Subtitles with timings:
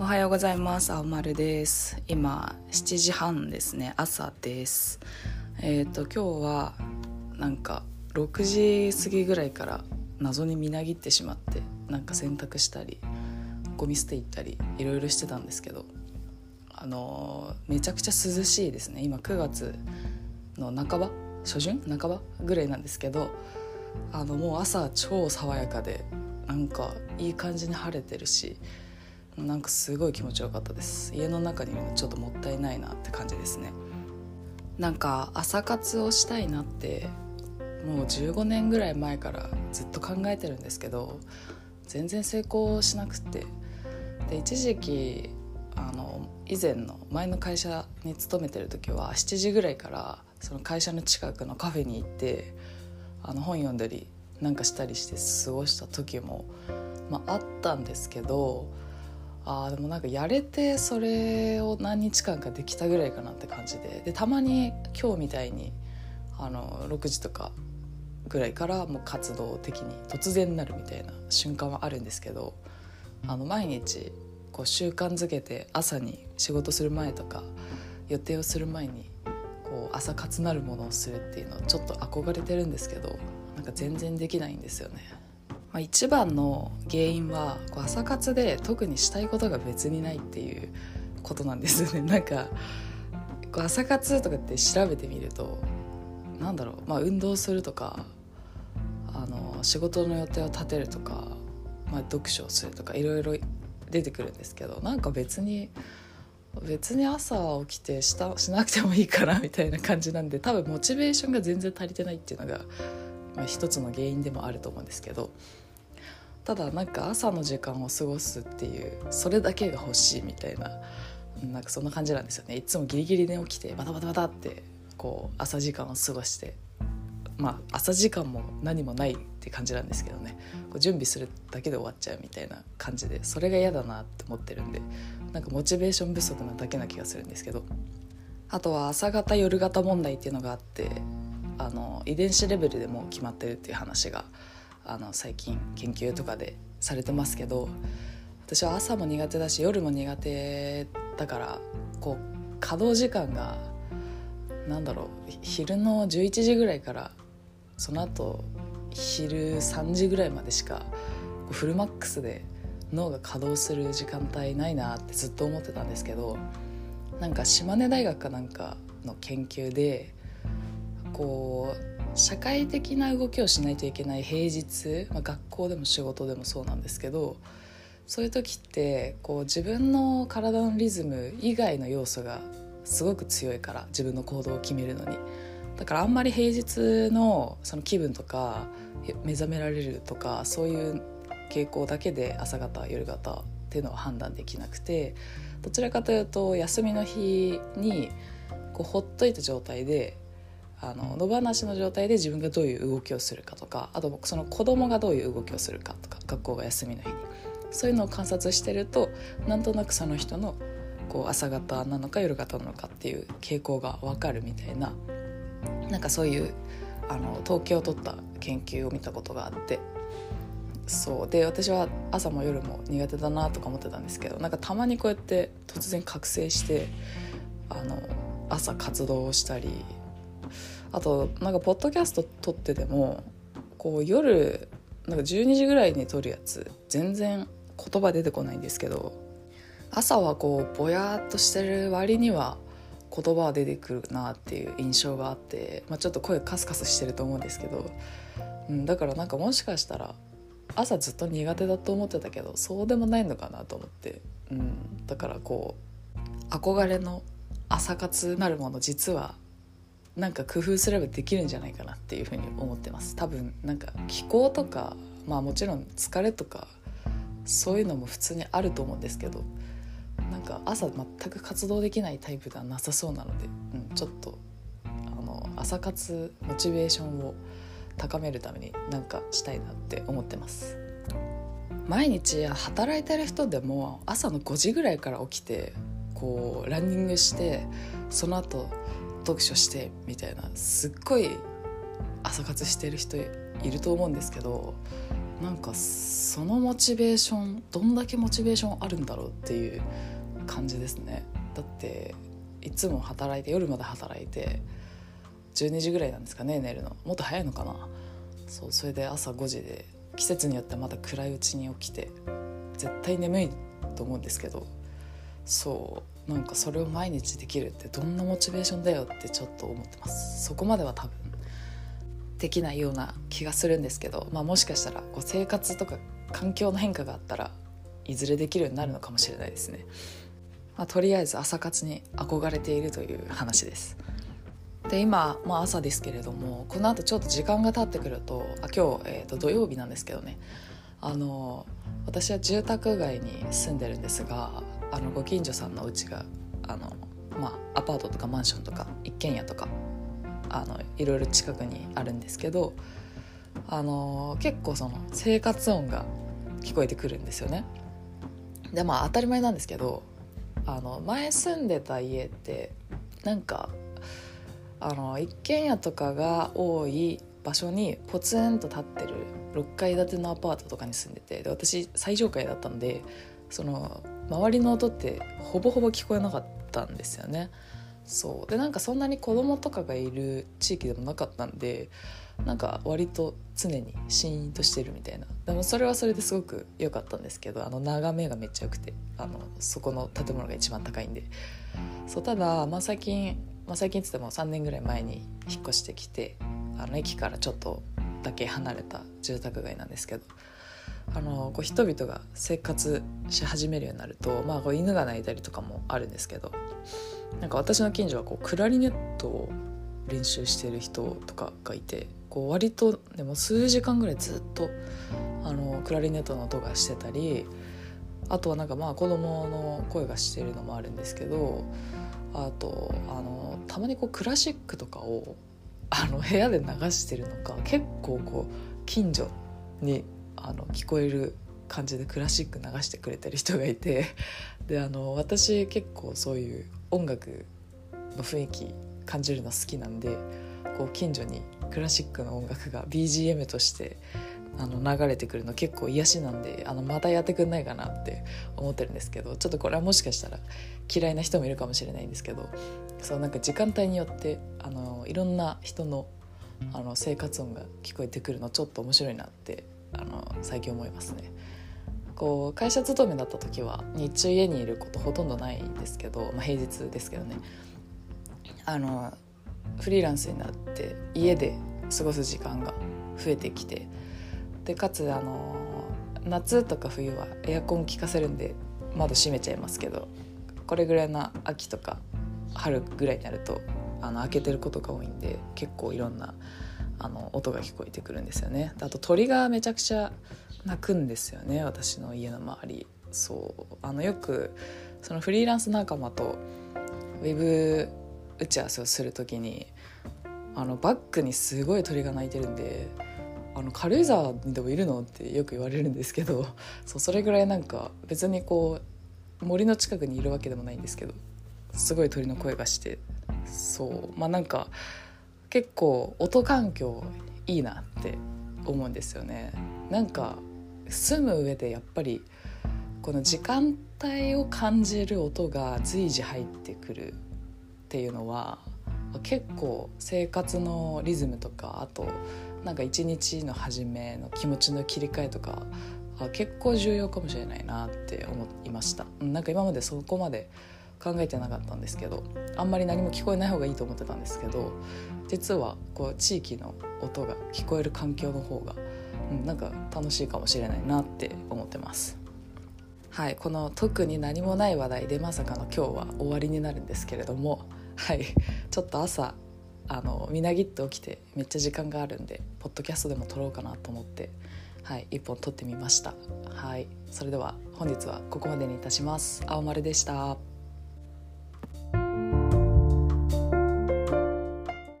[0.00, 0.94] おはようございます。
[0.94, 2.02] 青丸です。
[2.08, 3.92] 今7時半ですね。
[3.98, 4.98] 朝です。
[5.60, 6.74] えっ、ー、と今日は
[7.36, 7.82] なんか
[8.14, 9.84] 6時過ぎぐらいから
[10.18, 12.98] 謎にみなぎってしまってなんか洗濯したり
[13.76, 15.84] ゴミ捨て行ったりいろいろしてたんですけど
[16.72, 19.02] あのー、めちゃくちゃ涼しいですね。
[19.02, 19.74] 今9月
[20.56, 21.10] の半ば？
[21.44, 21.78] 初旬？
[21.82, 23.30] 半ばぐらいなんですけど
[24.12, 26.06] あのもう朝超爽やかで
[26.46, 28.56] なんかいい感じに晴れてるし
[29.36, 31.14] なんかすごい気持ちよかったです。
[31.14, 33.72] 家の中にいるのちょっともったいないなって感じですね。
[34.78, 37.08] なんか朝活をしたいなって
[37.86, 41.20] もう15年ぐらい前からずっと考えてるんですけど
[41.86, 43.46] 全然成功しなくて。
[44.30, 45.30] で一時期
[45.74, 52.54] あの以前の前の会社に勤めてる時は7時ぐらいからその会社の近くのカフェに行って
[53.22, 54.06] あの本読んだり
[54.40, 56.44] なんかしたりして過ごした時も、
[57.10, 58.66] まあ、あったんですけど
[59.52, 65.72] あでもなんかやれてそれを何日間かできたぐらいかなって感じででたまに今日みたいに
[66.38, 67.50] あの6時とか
[68.28, 72.54] ぐらいからもう活動的に突然になるみたいな瞬間はあるんですけど
[73.26, 74.12] あの毎日
[74.52, 77.42] こう習慣づけて朝に仕事する前とか
[78.08, 79.10] 予定をする前に
[79.64, 83.18] こう朝活なるものをするっていうのをちょっと憧れてるんですけど
[83.56, 85.00] なんか全然できないんですよね。
[85.72, 90.68] まあ、一番の原因はこう朝活で特にしたいことが別にないっていう
[91.22, 92.10] ことなんですよね。
[92.10, 92.48] なんか
[93.52, 95.58] こう朝活とかって調べてみると
[96.40, 98.04] なんだろう、まあ、運動するとか
[99.12, 101.28] あの仕事の予定を立てるとか、
[101.90, 103.34] まあ、読書をするとかいろいろ
[103.90, 105.70] 出てくるんですけどなんか別に
[106.62, 112.60] 別に朝起きてしたしなくてもいいかなみたいな感じなんで多分モチベーションが全然足りてないっていうのが、
[113.36, 115.30] まあ、一つの原因でもあると思うんですけど
[116.44, 120.70] ただなんか朝の時間を過ごすっていうそれだけが欲しいみたいな
[121.42, 122.56] なんかそんな感じなんですよね。
[122.56, 124.62] いつもギリギリで起きてバタバタバタって
[124.96, 126.54] こう朝時間を過ごして
[127.38, 130.38] まあ朝時間も何もないって感じなんですけどね。
[130.70, 134.80] こう準備するだけで終わっちゃうみたいな感じでそれが嫌だなって思ってるんで
[135.32, 137.62] なんかモチベーション不足なだけな気がするんですけど。
[138.52, 140.90] あとは朝型夜型問題っていうのがあって
[141.56, 144.24] あの遺伝子レベルでも決まってるっていう話が
[144.90, 147.68] あの最近研究とかでされてますけど
[148.44, 151.60] 私は朝も苦手だし夜も苦手だから
[152.00, 153.56] こう稼働時間が
[154.66, 155.06] なんだろう
[155.42, 157.12] 昼の11時ぐらいから
[157.76, 158.42] その後
[158.90, 160.82] 昼3時ぐらいまでしか
[161.52, 162.44] フルマックスで
[162.92, 166.36] 脳が稼働する時間帯ないなってずっと思ってたんですけど
[167.20, 170.12] なんか島根大学かなんかの研究で
[171.12, 177.36] こう社会的な動きをしないといけない平日、まあ、学校でも仕事でもそうなんですけど
[178.06, 182.40] そういう時ってこう自分の体のリズム以外の要素が
[182.84, 185.16] すごく強いから自分の行動を決めるのに。
[185.76, 188.66] だからあんまり平日のその気分とか
[189.24, 191.02] 目覚められるとかそういう
[191.50, 195.14] 傾向だけで朝方夜方っていうのは判断できなくて
[195.62, 198.10] どちらかというと休みの日に
[198.74, 200.18] こうほっといた状態で
[200.82, 207.14] あの野放しの状態で自分がどういう動きをするかとかあとその子供がどういう動きをするかとか学校が休みの日に。
[207.70, 209.10] そういうのを観察してると
[209.46, 210.56] なんとなくその人の
[211.08, 214.92] こう朝方なのか夜方なのかっていう傾向が分かるみたいな
[215.88, 216.52] なんかそういう
[217.08, 219.78] あの統計を取った研究を見たことがあって。
[220.86, 221.30] そう。
[221.30, 226.88] で私は朝も夜も苦手だなとか思ってたんですけどなんかたまにこうやって突然覚醒して
[227.68, 227.96] あの
[228.48, 229.68] 朝活動をしたり
[230.92, 233.22] あとなんかポッドキャスト撮ってても
[233.78, 234.68] こう夜
[235.06, 239.12] なんか12時ぐらいに撮るやつ全然言葉出てこないんですけど
[239.90, 242.58] 朝はこうぼやっとしてる割には
[243.14, 247.90] 言葉は出てくるなっていう印象があって、まあ、ちょっと声カスカスしてると思うんですけど、
[248.68, 250.14] うん、だからなんかもしかしたら
[250.76, 254.20] 朝ずっと苦手だと思ってたけどそうでもないのかなと思って、
[254.52, 255.76] うん、だからこ
[256.14, 257.22] う憧れの
[257.68, 259.34] 朝活なるもの実は
[260.20, 263.16] なんか工夫すればできるんじゃないかなっていうふうに思ってます。
[263.16, 264.94] 多分なんか気候とか
[265.26, 266.68] まあもちろん疲れとか
[267.46, 269.42] そういうのも普通にあると思うんですけど
[270.30, 274.38] なんか朝全く活動できないタイプではなさそうなので、うん、ちょっと
[274.84, 277.34] あの朝活モチベーションを
[277.96, 280.76] 高めるためになんかしたいなって思ってます。
[281.88, 285.72] 毎日働いてる人でも朝の5時ぐらいから起きて
[286.14, 287.66] こうランニングして
[288.10, 288.68] その後
[289.20, 291.30] 読書してみたいなすっごい
[292.22, 294.74] 朝活してる人いると思うんですけど
[295.42, 299.80] なんかそのモチベーションどんだけモチベーションあるんだろうっていう
[300.46, 301.24] 感じですね。
[301.54, 302.14] だって
[302.60, 304.60] いつも働いて夜まで働いて
[305.54, 306.94] 12時ぐらいなんですかね寝るの。
[307.04, 307.88] もっと早いのかな。
[308.46, 312.10] そうそれで朝5時で季節によってはまだ暗いうちに起きて
[312.76, 313.50] 絶対眠い
[313.96, 314.66] と思うんですけど
[315.44, 316.19] そう。
[316.30, 320.44] なんかそれを毎日できるってどんなモチベーションだよってちょっと思ってます。
[320.44, 321.12] そこまでは多分
[322.38, 325.98] できないような気がするんですけど、まあ、もしかしたらこう生活とか
[326.32, 327.50] 環境の変化があったら
[328.06, 329.84] いずれできるようになるのかもしれないですね、
[330.76, 333.96] まあ、とりあえず朝活に憧れているという話です。
[334.88, 340.38] で今、まあ、朝ですけれどもこのあとちょっと時間が経ってくるとあ今日、えー、と土曜日なんですけどね。
[341.02, 341.66] あの
[342.06, 344.62] 私は住宅街に住んでるんですが
[344.92, 346.24] あのご近所さんのうちが
[346.68, 346.96] あの、
[347.38, 349.68] まあ、アパートとかマンションとか一軒家とか
[350.48, 352.72] あのいろいろ近くにあるんですけど
[353.68, 356.04] あの結構その生活音が
[356.60, 357.64] 聞こえてくるんですよね。
[358.72, 360.02] でまあ当たり前なんですけど
[360.66, 362.70] あの前住んでた家って
[363.24, 363.68] なんか
[364.80, 369.14] あの一軒家とかが多い場所にポツンと立ってる
[369.54, 373.02] 6階建てのアパートとかに住んでてで私最上階だったんで
[373.48, 377.50] その周りの音ってほぼほぼ聞こえなかったんですよね。
[378.04, 378.50] そう。
[378.50, 381.90] でなんかそんなに子供とかがいる地域でもなかったんで
[382.46, 385.26] なんか割と常にシーンとしてるみたいな。
[385.46, 391.24] でもそれはそれですごく良かったんですけどあの眺めがめっちゃ良くてあのそこの建物が一番高いんで。
[392.06, 393.36] そうただ、まあ、最近
[393.70, 396.34] まあ、最近っつっても3年ぐらい前に引っ越してきて
[396.76, 397.84] あの駅からちょっと
[398.24, 400.24] だけ離れた住宅街なんですけど
[401.14, 406.52] あのこう人々が生活し始めるようになると、まあ、こう犬が鳴いたりとかもあるんですけど
[407.40, 409.48] なんか私の近所はこうクラリネットを
[410.08, 414.70] 練習してる人とかがいてこう割とでも数時間ぐらいずっと
[415.44, 417.46] あのクラリネットの音がしてたり
[418.28, 421.64] あとはなんかまあ子供の声がしてるのもあるんですけど
[422.32, 425.36] あとあのたまにこうクラシックとかを
[425.90, 429.28] あの部屋で流してるのか結構こう近所
[429.82, 430.04] に
[430.42, 431.34] あの聞こえる
[431.68, 434.06] 感じでクラシック流してくれてる人がいて
[434.66, 437.46] であの私結構そういう音楽
[438.16, 438.74] の雰囲気
[439.06, 440.16] 感じるの好きなんで
[440.76, 443.96] こう近所にクラシックの音楽が BGM として
[444.58, 448.24] あの流れてくるの結構癒しなんであのまたやってくんないかなって
[448.56, 450.38] 思ってるんですけどちょっとこれはもしかしたら
[450.92, 452.48] 嫌いな人もいるかもしれないんですけど
[453.00, 456.06] そうなんか時間帯によってあのいろんな人の
[456.74, 461.32] あの生活音が聞こえてくるのちょっと面白いなってあの最近思いますね。
[462.20, 467.36] こう会社勤めだった時は日中家にいることほとんどないんですけど、まあ、平日ですけどね
[468.66, 469.14] あの
[469.80, 471.56] フリーランスになって家で
[471.96, 472.74] 過ごす時間が
[473.16, 473.88] 増えてきて
[474.66, 475.56] でかつあの
[476.26, 478.54] 夏とか冬はエアコン効かせるんで
[478.94, 480.06] 窓閉めちゃいますけど
[480.66, 481.98] これぐらいの秋とか
[482.54, 483.62] 春ぐらいになると
[484.02, 486.34] あの開けてることが多いんで結構いろんな
[487.00, 488.72] あの音が聞こえてくるんですよね。
[488.80, 490.12] あと鳥がめちゃくちゃ
[490.64, 491.64] 鳴くんですよね。
[491.64, 492.86] 私の家の周り。
[493.10, 493.76] そう。
[493.82, 494.54] あのよく
[495.02, 496.36] そのフリーランス仲間と
[497.22, 497.88] ウェブ
[498.38, 499.66] 打ち合わせをする時に
[500.54, 502.88] あのバックにすごい鳥が鳴いてるんで
[503.54, 506.46] あの軽井沢にでもいるのってよく言われるんですけど
[506.86, 508.80] そうそれぐらいなんか別にこ
[509.40, 511.14] う森の近くにいるわけでもないんですけど
[511.72, 512.98] すごい鳥の声がして
[513.46, 514.18] そう。
[514.18, 514.68] まあなんか
[515.50, 517.04] 結構音環境
[517.46, 518.16] いいなって
[518.64, 519.52] 思うんですよね。
[519.90, 520.38] なんか
[520.88, 522.22] 住む上でやっぱり
[523.02, 527.16] この時間帯を感じる音が随時入ってくるっ
[527.88, 528.58] ていうのは
[529.22, 532.06] 結構生活のリズムとかあと
[532.64, 535.62] なんか一日の初めの気持ちの切り替えとか
[536.32, 540.50] 結構重要かもしれないなって思いましたなんか今までそこまで
[541.02, 542.22] 考えてなかったんですけど
[542.56, 544.72] あんまり何も聞こえない方がいいと思ってたんですけど
[545.28, 548.74] 実はこう地域の音が聞こえる環境の方が、
[549.30, 552.18] うん、なんか楽しいかもしれないなって思ってます。
[553.10, 557.66] はいこの特に何もない話題でまさかの今日は終わりになるんですけれども
[557.96, 558.24] はい
[558.70, 559.34] ちょっと朝
[559.88, 564.30] あのみなぎって起きてめっちゃ時間があるんでポッドキャストでも撮ろうかなと思って
[564.84, 566.14] はい一本撮ってみました。
[566.54, 569.42] はいそれでは本日はここまでにいたします。
[569.46, 570.49] 青丸でした。